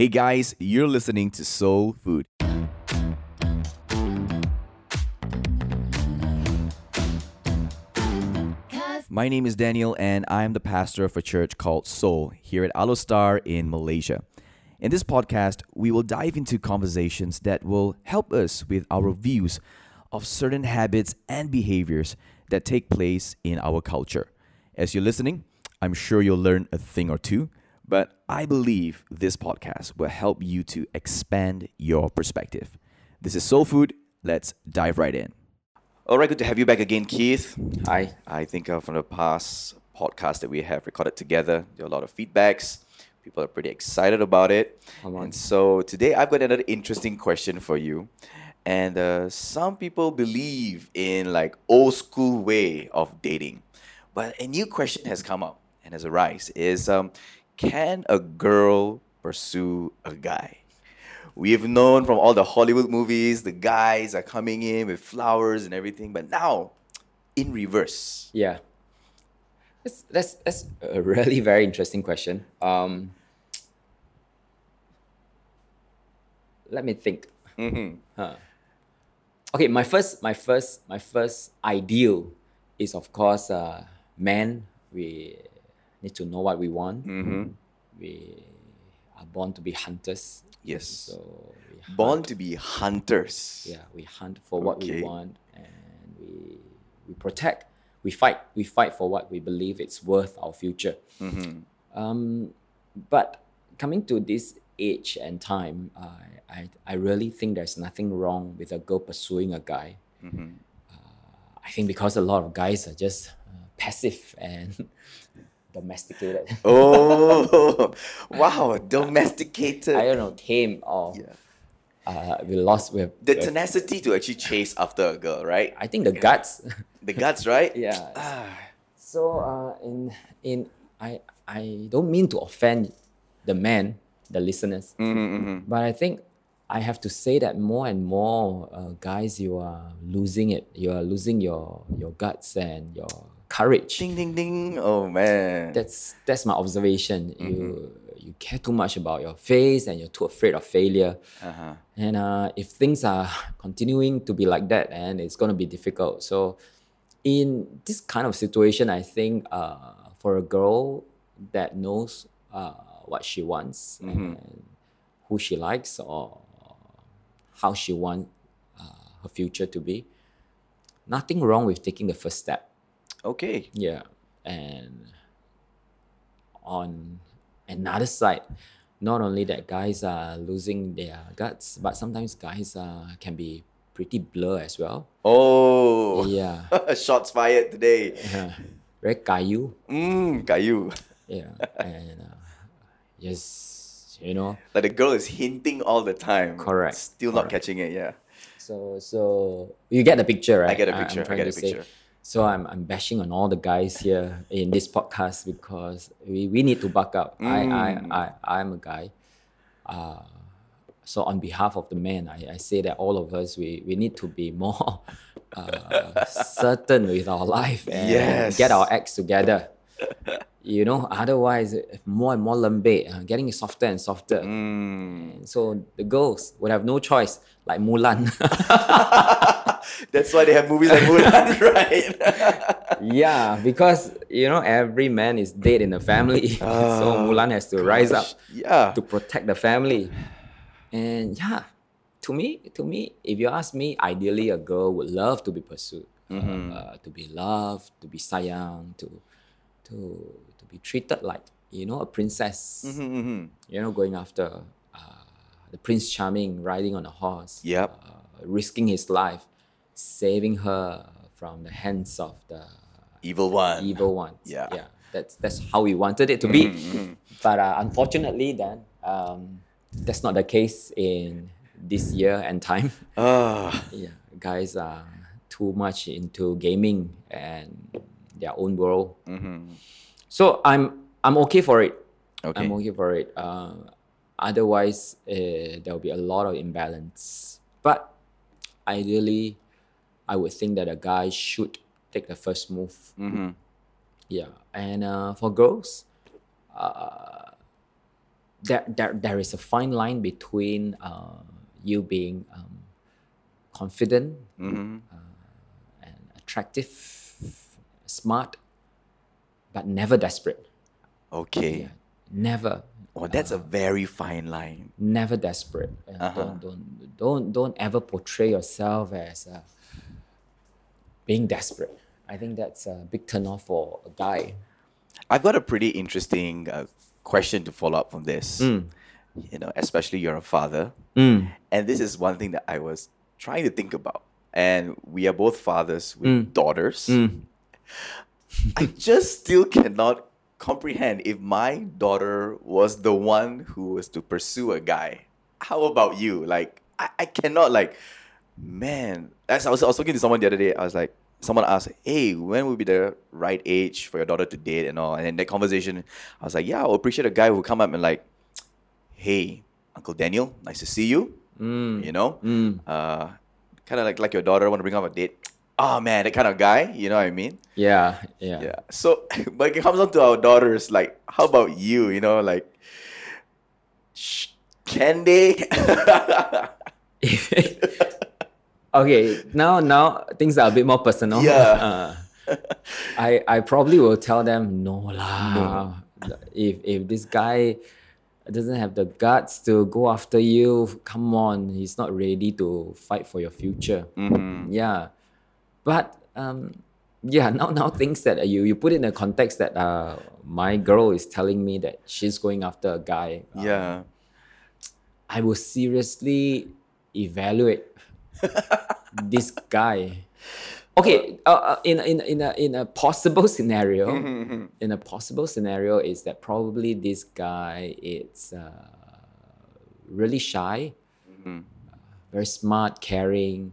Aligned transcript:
Hey 0.00 0.08
guys, 0.08 0.56
you're 0.58 0.88
listening 0.88 1.30
to 1.32 1.44
Soul 1.44 1.92
Food. 1.92 2.24
My 9.10 9.28
name 9.28 9.44
is 9.44 9.56
Daniel, 9.56 9.94
and 9.98 10.24
I 10.26 10.44
am 10.44 10.54
the 10.54 10.58
pastor 10.58 11.04
of 11.04 11.18
a 11.18 11.20
church 11.20 11.58
called 11.58 11.86
Soul 11.86 12.32
here 12.40 12.64
at 12.64 12.74
Alor 12.74 12.96
Star 12.96 13.42
in 13.44 13.68
Malaysia. 13.68 14.22
In 14.78 14.90
this 14.90 15.02
podcast, 15.02 15.60
we 15.74 15.90
will 15.90 16.02
dive 16.02 16.34
into 16.34 16.58
conversations 16.58 17.40
that 17.40 17.62
will 17.62 17.94
help 18.04 18.32
us 18.32 18.66
with 18.66 18.86
our 18.90 19.12
views 19.12 19.60
of 20.12 20.26
certain 20.26 20.64
habits 20.64 21.14
and 21.28 21.50
behaviors 21.50 22.16
that 22.48 22.64
take 22.64 22.88
place 22.88 23.36
in 23.44 23.58
our 23.58 23.82
culture. 23.82 24.28
As 24.74 24.94
you're 24.94 25.04
listening, 25.04 25.44
I'm 25.82 25.92
sure 25.92 26.22
you'll 26.22 26.38
learn 26.38 26.68
a 26.72 26.78
thing 26.78 27.10
or 27.10 27.18
two, 27.18 27.50
but 27.86 28.19
I 28.30 28.46
believe 28.46 29.04
this 29.10 29.36
podcast 29.36 29.98
will 29.98 30.08
help 30.08 30.40
you 30.40 30.62
to 30.62 30.86
expand 30.94 31.68
your 31.78 32.08
perspective. 32.08 32.78
This 33.20 33.34
is 33.34 33.42
Soul 33.42 33.64
Food. 33.64 33.92
Let's 34.22 34.54
dive 34.70 34.98
right 34.98 35.16
in. 35.16 35.32
All 36.06 36.16
right, 36.16 36.28
good 36.28 36.38
to 36.38 36.44
have 36.44 36.56
you 36.56 36.64
back 36.64 36.78
again, 36.78 37.06
Keith. 37.06 37.58
Hi. 37.86 38.14
I 38.28 38.44
think 38.44 38.68
uh, 38.68 38.78
from 38.78 38.94
the 38.94 39.02
past 39.02 39.74
podcast 39.98 40.42
that 40.42 40.48
we 40.48 40.62
have 40.62 40.86
recorded 40.86 41.16
together, 41.16 41.66
there 41.74 41.84
are 41.84 41.88
a 41.88 41.90
lot 41.90 42.04
of 42.04 42.14
feedbacks. 42.14 42.84
People 43.24 43.42
are 43.42 43.48
pretty 43.48 43.68
excited 43.68 44.22
about 44.22 44.52
it. 44.52 44.80
Come 45.02 45.16
on. 45.16 45.24
And 45.24 45.34
so 45.34 45.80
today 45.80 46.14
I've 46.14 46.30
got 46.30 46.40
another 46.40 46.62
interesting 46.68 47.16
question 47.16 47.58
for 47.58 47.76
you. 47.76 48.08
And 48.64 48.96
uh, 48.96 49.28
some 49.28 49.76
people 49.76 50.12
believe 50.12 50.88
in 50.94 51.32
like 51.32 51.56
old 51.66 51.94
school 51.94 52.44
way 52.44 52.90
of 52.90 53.20
dating, 53.22 53.64
but 54.14 54.40
a 54.40 54.46
new 54.46 54.66
question 54.66 55.04
has 55.06 55.20
come 55.20 55.42
up 55.42 55.60
and 55.84 55.94
has 55.94 56.04
arisen: 56.04 56.52
is 56.54 56.88
um, 56.88 57.10
can 57.60 58.04
a 58.08 58.18
girl 58.18 59.00
pursue 59.22 59.92
a 60.04 60.14
guy? 60.14 60.56
We've 61.36 61.68
known 61.68 62.04
from 62.06 62.18
all 62.18 62.32
the 62.32 62.44
Hollywood 62.44 62.88
movies, 62.88 63.42
the 63.42 63.52
guys 63.52 64.14
are 64.14 64.22
coming 64.22 64.62
in 64.62 64.86
with 64.88 65.00
flowers 65.00 65.64
and 65.64 65.74
everything, 65.74 66.12
but 66.12 66.30
now 66.30 66.72
in 67.36 67.52
reverse. 67.52 68.30
Yeah. 68.32 68.58
That's 69.84 70.02
that's 70.10 70.34
that's 70.44 70.64
a 70.82 71.00
really 71.00 71.40
very 71.40 71.64
interesting 71.64 72.02
question. 72.02 72.44
Um, 72.60 73.12
let 76.70 76.84
me 76.84 76.94
think. 76.94 77.28
Mhm. 77.58 77.98
Huh. 78.16 78.36
Okay, 79.54 79.68
my 79.68 79.82
first 79.84 80.22
my 80.22 80.32
first 80.34 80.80
my 80.88 80.98
first 80.98 81.52
ideal 81.64 82.30
is 82.78 82.94
of 82.94 83.12
course 83.12 83.50
uh, 83.50 83.84
man. 84.16 84.66
We 84.92 85.36
need 86.02 86.14
to 86.16 86.24
know 86.24 86.40
what 86.40 86.58
we 86.58 86.68
want. 86.68 87.06
Mhm. 87.06 87.54
We 87.98 88.42
are 89.16 89.26
born 89.26 89.52
to 89.54 89.60
be 89.60 89.72
hunters. 89.72 90.42
Yes. 90.62 90.86
So. 90.86 91.54
Born 91.96 92.22
to 92.24 92.34
be 92.34 92.54
hunters. 92.54 93.66
Yeah, 93.68 93.84
we 93.94 94.02
hunt 94.04 94.38
for 94.38 94.60
what 94.60 94.76
Okay. 94.76 94.96
we 94.96 95.02
want 95.02 95.36
and 95.54 96.14
we 96.18 96.58
we 97.08 97.14
protect, 97.14 97.64
we 98.04 98.10
fight, 98.12 98.38
we 98.54 98.62
fight 98.62 98.94
for 98.94 99.08
what 99.10 99.30
we 99.32 99.40
believe 99.40 99.80
it's 99.80 100.04
worth 100.04 100.38
our 100.40 100.52
future. 100.52 100.96
Mhm. 101.18 101.64
Um, 101.94 102.54
but 103.10 103.42
coming 103.78 104.04
to 104.04 104.20
this 104.20 104.54
age 104.78 105.18
and 105.20 105.40
time, 105.40 105.90
I, 105.96 106.16
I, 106.48 106.70
I 106.86 106.94
really 106.94 107.28
think 107.30 107.56
there's 107.56 107.76
nothing 107.76 108.12
wrong 108.14 108.54
with 108.58 108.70
a 108.72 108.78
girl 108.78 109.00
pursuing 109.00 109.52
a 109.52 109.58
guy. 109.58 109.96
Mhm. 110.22 110.54
I 111.66 111.70
think 111.72 111.88
because 111.88 112.16
a 112.16 112.20
lot 112.20 112.44
of 112.44 112.54
guys 112.54 112.86
are 112.88 112.94
just 112.94 113.30
uh, 113.48 113.64
passive 113.76 114.34
and 114.38 114.88
domesticated. 115.72 116.46
Oh, 116.64 117.92
wow, 118.30 118.76
domesticated. 118.78 119.96
I 119.96 120.04
don't 120.06 120.18
know, 120.18 120.32
tame 120.36 120.82
or 120.82 121.14
Yeah. 121.16 121.34
uh, 122.06 122.36
we 122.44 122.56
lost 122.56 122.92
with 122.92 123.12
the 123.24 123.34
with- 123.34 123.44
tenacity 123.44 124.00
to 124.00 124.14
actually 124.14 124.36
chase 124.36 124.74
after 124.76 125.06
a 125.06 125.16
girl, 125.16 125.44
right? 125.44 125.74
I 125.78 125.86
think 125.86 126.04
the 126.04 126.12
guts. 126.12 126.62
The 127.02 127.14
guts, 127.16 127.46
right? 127.46 127.72
Yeah. 127.74 128.12
Ah, 128.14 128.52
So 128.94 129.40
uh, 129.40 129.72
in 129.82 130.12
in 130.44 130.58
I 131.00 131.24
I 131.48 131.88
don't 131.88 132.10
mean 132.12 132.28
to 132.28 132.38
offend 132.44 132.92
the 133.48 133.54
man, 133.56 133.96
the 134.28 134.38
listeners, 134.38 134.92
mhm, 135.00 135.16
mhm. 135.16 135.56
but 135.66 135.80
I 135.80 135.92
think 135.96 136.20
I 136.70 136.80
have 136.80 137.00
to 137.02 137.10
say 137.10 137.38
that 137.44 137.58
more 137.58 137.86
and 137.90 138.00
more 138.06 138.68
uh, 138.72 138.94
guys, 139.00 139.40
you 139.40 139.58
are 139.58 139.90
losing 140.06 140.50
it. 140.50 140.64
You 140.74 140.92
are 140.96 141.02
losing 141.02 141.40
your 141.40 141.82
your 141.98 142.12
guts 142.14 142.56
and 142.56 142.94
your 142.94 143.10
courage. 143.48 143.98
Ding, 143.98 144.14
ding, 144.14 144.32
ding. 144.38 144.78
Oh, 144.78 145.08
man. 145.10 145.72
That's 145.74 146.14
that's 146.26 146.46
my 146.46 146.54
observation. 146.54 147.34
You 147.38 147.90
you 148.16 148.32
care 148.38 148.60
too 148.62 148.70
much 148.82 148.94
about 149.02 149.20
your 149.26 149.34
face 149.34 149.88
and 149.88 149.98
you're 149.98 150.12
too 150.14 150.26
afraid 150.30 150.54
of 150.54 150.62
failure. 150.62 151.18
uh-huh. 151.42 151.74
And 151.96 152.14
uh, 152.16 152.52
if 152.54 152.68
things 152.68 153.02
are 153.02 153.26
continuing 153.58 154.22
to 154.28 154.32
be 154.32 154.46
like 154.46 154.68
that, 154.68 154.86
and 154.92 155.20
it's 155.20 155.36
going 155.40 155.48
to 155.50 155.56
be 155.56 155.66
difficult. 155.66 156.22
So, 156.22 156.56
in 157.24 157.80
this 157.84 158.00
kind 158.00 158.26
of 158.30 158.36
situation, 158.36 158.88
I 158.90 159.02
think 159.02 159.46
uh, 159.50 159.76
for 160.22 160.36
a 160.36 160.42
girl 160.56 161.02
that 161.52 161.74
knows 161.76 162.26
uh, 162.52 162.72
what 163.10 163.24
she 163.24 163.42
wants 163.42 163.98
Mhm. 164.04 164.36
and 164.38 164.62
who 165.28 165.38
she 165.38 165.56
likes 165.56 165.98
or 165.98 166.38
how 167.60 167.74
she 167.74 167.92
wants 167.92 168.28
uh, 168.80 168.84
her 169.22 169.28
future 169.28 169.66
to 169.66 169.80
be, 169.80 170.04
nothing 171.06 171.40
wrong 171.40 171.64
with 171.66 171.82
taking 171.82 172.06
the 172.06 172.14
first 172.14 172.38
step. 172.38 172.70
Okay. 173.24 173.68
Yeah, 173.74 174.02
and 174.44 175.06
on 176.64 177.20
another 177.68 178.06
side, 178.06 178.42
not 179.00 179.20
only 179.20 179.44
that 179.44 179.66
guys 179.66 180.04
are 180.04 180.36
losing 180.36 180.94
their 180.94 181.18
guts, 181.36 181.78
but 181.78 181.96
sometimes 181.96 182.34
guys 182.34 182.76
uh, 182.76 183.06
can 183.20 183.34
be 183.34 183.64
pretty 183.94 184.18
blur 184.18 184.60
as 184.60 184.78
well. 184.78 185.06
Oh, 185.24 186.24
Yeah, 186.26 186.64
shots 186.94 187.30
fired 187.30 187.72
today. 187.72 188.14
yeah. 188.32 188.54
very 189.02 189.16
kayu. 189.16 189.72
Mmm, 189.88 190.44
kayu. 190.44 190.92
Yeah, 191.26 191.52
and 191.80 192.20
uh, 192.20 192.36
just 193.20 193.79
you 194.20 194.34
know, 194.34 194.58
Like 194.74 194.82
the 194.82 194.88
girl 194.90 195.12
is 195.12 195.26
hinting 195.26 195.82
all 195.82 196.02
the 196.02 196.14
time. 196.14 196.56
Correct, 196.58 196.96
Still 196.96 197.32
not 197.32 197.48
correct. 197.48 197.52
catching 197.66 197.78
it, 197.78 197.92
yeah. 197.92 198.12
so 198.58 198.98
so 199.00 199.74
you 199.88 200.02
get 200.02 200.16
the 200.18 200.24
picture, 200.24 200.60
right? 200.60 200.70
I 200.70 200.74
get 200.74 200.88
a 200.88 200.96
picture. 200.96 201.22
I 201.22 201.24
trying 201.24 201.38
get 201.38 201.44
to 201.44 201.50
a 201.50 201.52
say. 201.52 201.72
picture. 201.72 201.84
So 202.22 202.44
I'm, 202.44 202.66
I'm 202.66 202.84
bashing 202.84 203.18
on 203.20 203.32
all 203.32 203.48
the 203.48 203.56
guys 203.56 203.96
here 203.98 204.44
in 204.50 204.70
this 204.70 204.86
podcast 204.86 205.46
because 205.46 206.12
we, 206.26 206.48
we 206.48 206.62
need 206.62 206.80
to 206.82 206.88
buck 206.88 207.14
up. 207.16 207.36
I, 207.40 207.64
Mm. 207.64 207.72
I, 207.72 207.88
I, 208.20 208.58
I'm 208.60 208.74
a 208.74 208.76
guy. 208.76 209.10
Uh, 209.86 210.20
so 211.02 211.24
on 211.24 211.40
behalf 211.40 211.76
of 211.80 211.88
the 211.88 211.96
men, 211.96 212.28
I, 212.28 212.54
I 212.54 212.56
say 212.58 212.82
that 212.82 212.96
all 212.98 213.16
of 213.16 213.32
us, 213.34 213.56
we, 213.56 213.82
we 213.86 213.96
need 213.96 214.16
to 214.18 214.28
be 214.28 214.50
more 214.52 215.00
uh, 215.56 216.24
certain 216.26 217.06
with 217.08 217.26
our 217.26 217.46
life 217.46 217.88
and 217.90 218.10
Yes. 218.10 218.58
get 218.58 218.70
our 218.70 218.86
acts 218.92 219.14
together. 219.16 219.68
You 220.62 220.84
know, 220.84 221.08
otherwise, 221.10 221.74
more 222.04 222.34
and 222.34 222.42
more 222.42 222.54
lembe, 222.54 223.08
uh, 223.12 223.20
getting 223.24 223.50
softer 223.50 223.86
and 223.86 223.98
softer. 224.00 224.40
Mm. 224.44 225.48
So 225.48 225.84
the 225.96 226.04
girls 226.04 226.52
would 226.60 226.70
have 226.70 226.84
no 226.84 226.98
choice, 226.98 227.40
like 227.64 227.80
Mulan. 227.80 228.28
That's 230.12 230.32
why 230.34 230.44
they 230.44 230.52
have 230.52 230.68
movies 230.68 230.90
like 230.90 231.02
Mulan, 231.02 231.60
right? 231.74 233.00
Yeah, 233.00 233.58
because 233.62 234.12
you 234.28 234.48
know 234.48 234.60
every 234.60 235.08
man 235.08 235.38
is 235.38 235.52
dead 235.52 235.80
in 235.80 235.90
the 235.90 236.00
family, 236.00 236.48
so 236.48 236.66
Oh, 236.68 237.24
Mulan 237.26 237.50
has 237.52 237.66
to 237.68 237.82
rise 237.82 238.12
up 238.12 238.26
Yeah. 238.52 238.92
to 238.94 239.00
protect 239.02 239.46
the 239.46 239.54
family. 239.54 240.10
And 240.92 241.36
yeah, 241.38 241.64
to 242.22 242.32
me, 242.34 242.60
to 242.74 242.84
me, 242.84 243.14
if 243.24 243.38
you 243.38 243.48
ask 243.48 243.72
me, 243.74 243.96
ideally 243.98 244.50
a 244.50 244.58
girl 244.58 244.92
would 244.94 245.10
love 245.10 245.42
to 245.44 245.50
be 245.52 245.62
pursued, 245.62 246.06
Mm-hmm. 246.30 246.70
uh, 246.72 246.94
to 247.02 247.10
be 247.10 247.26
loved, 247.32 247.90
to 248.02 248.06
be 248.06 248.18
sayang, 248.18 248.94
to 248.98 249.08
to 249.90 249.98
to 250.58 250.64
be 250.66 250.78
treated 250.78 251.22
like 251.22 251.42
you 251.70 251.86
know 251.86 252.00
a 252.00 252.06
princess. 252.06 252.84
Mhm, 252.86 253.10
mhm. 253.10 253.48
You 253.68 253.80
know, 253.82 253.90
going 253.92 254.14
after 254.14 254.62
uh, 254.94 255.22
the 255.70 255.78
Prince 255.78 256.10
Charming 256.10 256.62
riding 256.62 256.94
on 256.96 257.06
a 257.06 257.10
horse. 257.10 257.60
Yep. 257.64 257.90
Uh, 258.02 258.46
risking 258.46 258.88
his 258.88 259.10
life, 259.10 259.44
saving 259.94 260.56
her 260.64 261.06
from 261.34 261.62
the 261.64 261.70
hands 261.70 262.18
of 262.18 262.34
the 262.48 262.64
Evil 263.22 263.50
one. 263.50 263.84
evil 263.84 264.14
ones. 264.14 264.38
Yeah. 264.48 264.68
yeah. 264.72 264.86
That's 265.12 265.36
that's 265.36 265.60
how 265.72 265.82
we 265.82 265.94
wanted 265.94 266.30
it 266.30 266.40
to 266.40 266.48
be. 266.48 266.66
Mhm. 266.70 267.16
But 267.42 267.58
uh, 267.58 267.74
unfortunately, 267.78 268.52
then 268.52 268.80
um, 269.04 269.60
that's 269.92 270.22
not 270.22 270.34
the 270.34 270.44
case 270.44 270.92
in 270.96 271.50
this 271.76 272.12
year 272.12 272.36
and 272.46 272.62
time. 272.62 272.92
Ah, 273.16 273.72
Yeah, 273.92 274.14
guys 274.38 274.76
are 274.76 275.04
too 275.48 275.72
much 275.74 276.06
into 276.08 276.56
gaming 276.56 277.10
and 277.30 277.76
their 278.40 278.56
own 278.58 278.76
world. 278.76 279.14
mhm. 279.28 279.76
So 280.28 280.60
I'm 280.64 281.04
I'm 281.22 281.36
okay 281.46 281.60
for 281.60 281.82
it. 281.84 281.94
Okay. 282.42 282.56
I'm 282.58 282.72
okay 282.80 282.90
for 282.90 283.12
it. 283.14 283.28
Uh, 283.36 283.92
otherwise, 284.38 285.16
uh, 285.28 285.78
there 285.84 285.92
will 285.92 286.00
be 286.00 286.10
a 286.10 286.16
lot 286.16 286.46
of 286.48 286.54
imbalance. 286.56 287.60
But 287.82 288.08
ideally, 288.88 289.58
I 290.28 290.36
would 290.36 290.52
think 290.54 290.76
that 290.80 290.88
a 290.88 290.96
guy 290.96 291.28
should 291.28 291.78
take 292.12 292.26
the 292.28 292.36
first 292.38 292.70
move. 292.70 292.94
Mhm. 293.18 293.54
Yeah, 294.30 294.54
and 294.72 295.02
uh, 295.04 295.34
for 295.34 295.50
girls, 295.52 296.06
uh, 296.72 297.50
there, 298.62 298.84
there, 298.86 299.12
there 299.12 299.38
is 299.38 299.52
a 299.52 299.58
fine 299.58 299.90
line 299.90 300.20
between 300.22 300.96
uh, 301.02 301.42
you 301.84 302.00
being 302.02 302.46
um, 302.54 302.86
confident 303.74 304.38
Mm-hmm. 304.60 305.02
and 306.02 306.20
attractive, 306.36 307.29
smart, 308.10 308.56
but 309.72 309.86
never 309.86 310.16
desperate. 310.16 310.66
Okay. 311.32 311.80
Yeah, 311.82 311.88
never, 312.30 312.82
Oh, 313.16 313.26
that's 313.26 313.50
a 313.50 313.58
very 313.58 314.04
fine 314.04 314.46
line. 314.46 314.92
never 314.98 315.36
desperate. 315.36 315.90
Uh, 316.08 316.12
Uh-huh. 316.24 316.40
Don't, 316.42 316.60
don't, 316.60 317.16
don't, 317.16 317.52
don't 317.52 317.76
ever 317.78 318.00
portray 318.00 318.50
yourself 318.50 319.12
as 319.12 319.46
uh, 319.46 319.60
being 321.26 321.46
desperate. 321.46 321.96
I 322.28 322.36
think 322.36 322.56
that's 322.56 322.86
a 322.86 323.06
big 323.10 323.26
turnoff 323.26 323.62
for 323.62 324.00
a 324.06 324.10
guy. 324.10 324.54
I've 325.28 325.42
got 325.42 325.56
a 325.56 325.60
pretty 325.60 325.88
interesting 325.88 326.68
uh, 326.68 326.86
question 327.24 327.64
to 327.64 327.72
follow 327.72 327.98
up 327.98 328.10
from 328.10 328.24
this. 328.24 328.60
Mm. 328.60 328.84
You 329.50 329.58
know, 329.58 329.72
especially 329.76 330.18
you're 330.18 330.36
a 330.36 330.42
father, 330.42 330.92
Mm. 331.16 331.50
and 331.72 331.86
this 331.86 332.00
is 332.00 332.16
one 332.18 332.36
thing 332.38 332.52
that 332.52 332.64
I 332.68 332.78
was 332.78 333.08
trying 333.38 333.64
to 333.64 333.70
think 333.70 333.92
about. 333.94 334.22
And 334.52 334.96
we 335.04 335.26
are 335.28 335.32
both 335.32 335.56
fathers 335.58 336.16
with 336.16 336.30
Mm. 336.30 336.52
daughters. 336.54 337.08
I 338.76 338.86
just 338.86 339.40
still 339.40 339.64
cannot 339.64 340.26
comprehend 340.58 341.22
if 341.24 341.40
my 341.40 341.86
daughter 341.96 342.58
was 342.60 343.00
the 343.00 343.14
one 343.14 343.60
who 343.60 343.94
was 343.94 344.08
to 344.08 344.20
pursue 344.20 344.72
a 344.72 344.80
guy. 344.80 345.24
How 345.60 345.84
about 345.84 346.18
you? 346.18 346.44
Like, 346.44 346.82
I, 346.98 347.08
I 347.18 347.24
cannot, 347.24 347.72
like, 347.72 347.96
man. 348.56 349.30
As 349.48 349.66
I 349.66 349.70
was, 349.70 349.82
I 349.82 349.86
was 349.86 349.96
talking 349.96 350.12
to 350.12 350.20
someone 350.20 350.40
the 350.40 350.46
other 350.46 350.58
day, 350.58 350.74
I 350.74 350.84
was 350.84 350.94
like, 350.94 351.14
someone 351.40 351.64
asked, 351.64 351.88
hey, 352.04 352.34
when 352.34 352.66
would 352.66 352.76
be 352.76 352.84
the 352.84 353.16
right 353.32 353.62
age 353.64 354.08
for 354.08 354.18
your 354.18 354.26
daughter 354.26 354.44
to 354.44 354.56
date 354.56 354.86
and 354.86 354.98
all? 354.98 355.14
And 355.14 355.26
in 355.26 355.36
that 355.36 355.48
conversation, 355.48 356.04
I 356.40 356.44
was 356.44 356.54
like, 356.54 356.66
yeah, 356.66 356.82
I'll 356.82 356.92
appreciate 356.92 357.24
a 357.24 357.30
guy 357.30 357.48
who 357.48 357.62
come 357.62 357.80
up 357.80 357.92
and, 357.92 358.02
like, 358.02 358.24
hey, 359.14 359.62
Uncle 359.96 360.12
Daniel, 360.12 360.54
nice 360.62 360.80
to 360.80 360.86
see 360.86 361.06
you. 361.06 361.32
Mm. 361.58 362.04
You 362.04 362.12
know? 362.12 362.38
Mm. 362.44 362.80
Uh, 362.86 363.28
kind 363.86 363.98
of 363.98 364.04
like, 364.04 364.18
like 364.18 364.34
your 364.34 364.42
daughter 364.42 364.68
want 364.68 364.80
to 364.80 364.82
bring 364.82 364.94
up 364.94 365.04
a 365.04 365.08
date. 365.08 365.39
Oh, 365.80 365.96
man, 365.98 366.24
that 366.28 366.34
kind 366.36 366.44
of 366.46 366.58
guy. 366.60 366.92
You 366.92 367.08
know 367.08 367.16
what 367.16 367.24
I 367.24 367.30
mean? 367.32 367.56
Yeah, 367.74 368.20
yeah. 368.38 368.60
Yeah. 368.60 368.78
So, 368.92 369.24
but 369.56 369.72
it 369.74 369.80
comes 369.80 369.96
down 369.98 370.12
to 370.12 370.20
our 370.20 370.36
daughters. 370.36 370.90
Like, 370.92 371.16
how 371.24 371.46
about 371.48 371.78
you? 371.80 372.10
You 372.12 372.20
know, 372.20 372.44
like, 372.44 372.68
sh- 374.12 374.52
can 374.84 375.24
they? 375.24 375.56
okay, 378.94 379.38
now 379.54 379.80
now 379.80 380.24
things 380.38 380.58
are 380.58 380.68
a 380.68 380.74
bit 380.74 380.86
more 380.86 380.98
personal. 381.00 381.42
Yeah. 381.42 382.16
Uh, 382.50 382.56
I 383.16 383.44
I 383.46 383.60
probably 383.62 384.00
will 384.02 384.16
tell 384.18 384.42
them 384.42 384.82
no 384.82 385.14
lah. 385.14 386.02
If 386.50 386.82
if 386.82 387.06
this 387.06 387.22
guy 387.24 387.78
doesn't 388.50 388.74
have 388.74 388.98
the 388.98 389.06
guts 389.06 389.62
to 389.70 389.86
go 389.86 390.10
after 390.10 390.40
you, 390.42 390.98
come 391.06 391.30
on, 391.30 391.70
he's 391.70 391.94
not 391.94 392.10
ready 392.10 392.50
to 392.58 392.90
fight 392.98 393.30
for 393.30 393.38
your 393.38 393.54
future. 393.54 394.10
Mhm. 394.18 394.74
Yeah, 394.74 395.14
but 395.84 396.16
um, 396.36 396.72
yeah, 397.22 397.50
now 397.60 397.70
now 397.70 397.88
things 397.90 398.22
that 398.22 398.46
you 398.48 398.64
you 398.64 398.74
put 398.74 398.92
in 398.92 399.04
a 399.04 399.12
context 399.12 399.58
that 399.58 399.76
uh 399.76 400.16
my 400.44 400.76
girl 400.76 401.10
is 401.12 401.26
telling 401.26 401.64
me 401.64 401.78
that 401.78 402.00
she's 402.06 402.38
going 402.38 402.64
after 402.64 402.94
a 402.94 402.98
guy. 402.98 403.44
uh, 403.56 403.62
Yeah. 403.62 404.02
I 405.30 405.40
will 405.42 405.54
seriously 405.54 406.66
evaluate 407.14 407.84
this 409.12 409.50
guy. 409.70 410.26
Okay, 410.98 411.38
uh, 411.46 411.78
uh, 411.78 411.80
in 411.84 412.00
in 412.00 412.20
in 412.20 412.40
a 412.42 412.50
in 412.58 412.74
a 412.74 412.84
possible 412.84 413.46
scenario, 413.46 414.10
Mhm. 414.20 414.68
in 414.80 414.90
a 414.90 414.98
possible 414.98 415.46
scenario 415.46 415.98
is 415.98 416.24
that 416.26 416.42
probably 416.42 416.94
this 416.94 417.22
guy 417.24 417.94
is 418.02 418.52
uh, 418.52 418.90
really 420.10 420.38
shy, 420.42 420.92
Mhm. 421.30 421.62
very 422.32 422.46
smart, 422.46 423.00
caring, 423.00 423.72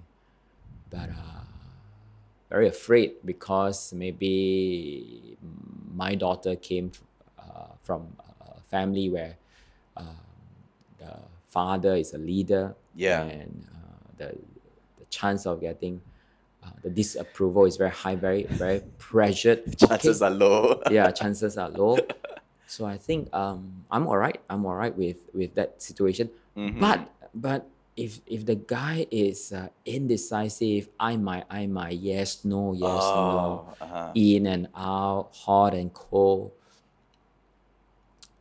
but 0.94 1.10
uh, 1.10 1.37
very 2.50 2.68
afraid 2.68 3.14
because 3.26 3.94
maybe 3.94 5.38
my 5.94 6.16
daughter 6.16 6.56
came 6.56 6.92
uh, 7.38 7.68
from 7.82 8.08
a 8.42 8.62
family 8.62 9.10
where 9.10 9.36
uh, 9.98 10.04
the 11.00 11.14
father 11.48 11.96
is 11.96 12.14
a 12.14 12.18
leader 12.18 12.76
Yeah. 12.96 13.24
and 13.24 13.68
uh, 13.74 13.78
the, 14.18 14.28
the 15.00 15.06
chance 15.10 15.46
of 15.46 15.60
getting 15.62 16.02
uh, 16.64 16.70
the 16.84 16.90
disapproval 16.90 17.66
is 17.66 17.78
very 17.78 17.92
high, 17.92 18.16
very 18.16 18.44
very 18.44 18.82
pressured. 18.98 19.64
Chances 19.78 20.22
Okay. 20.22 20.34
are 20.34 20.36
low. 20.36 20.82
yeah, 20.92 21.12
chances 21.12 21.58
are 21.58 21.70
low. 21.70 21.98
So 22.66 22.86
I 22.86 22.98
think 22.98 23.34
um, 23.34 23.86
I'm 23.92 24.08
alright. 24.08 24.42
I'm 24.50 24.66
alright 24.66 24.96
with 24.98 25.18
with 25.34 25.54
that 25.56 25.82
situation. 25.82 26.30
Mhm. 26.58 26.80
But 26.80 27.00
but 27.34 27.70
if 27.98 28.22
if 28.28 28.46
the 28.46 28.56
guy 28.56 29.08
is 29.12 29.52
uh, 29.52 29.70
indecisive, 29.86 30.88
I 31.00 31.18
might 31.18 31.46
I 31.50 31.66
might 31.66 31.98
yes 31.98 32.46
no 32.46 32.74
yes 32.74 33.12
no 33.16 33.66
Oh, 33.68 33.76
uh-huh. 33.82 34.12
in 34.14 34.46
and 34.46 34.68
out, 34.76 35.30
hot 35.34 35.74
and 35.74 35.92
cold. 35.94 36.52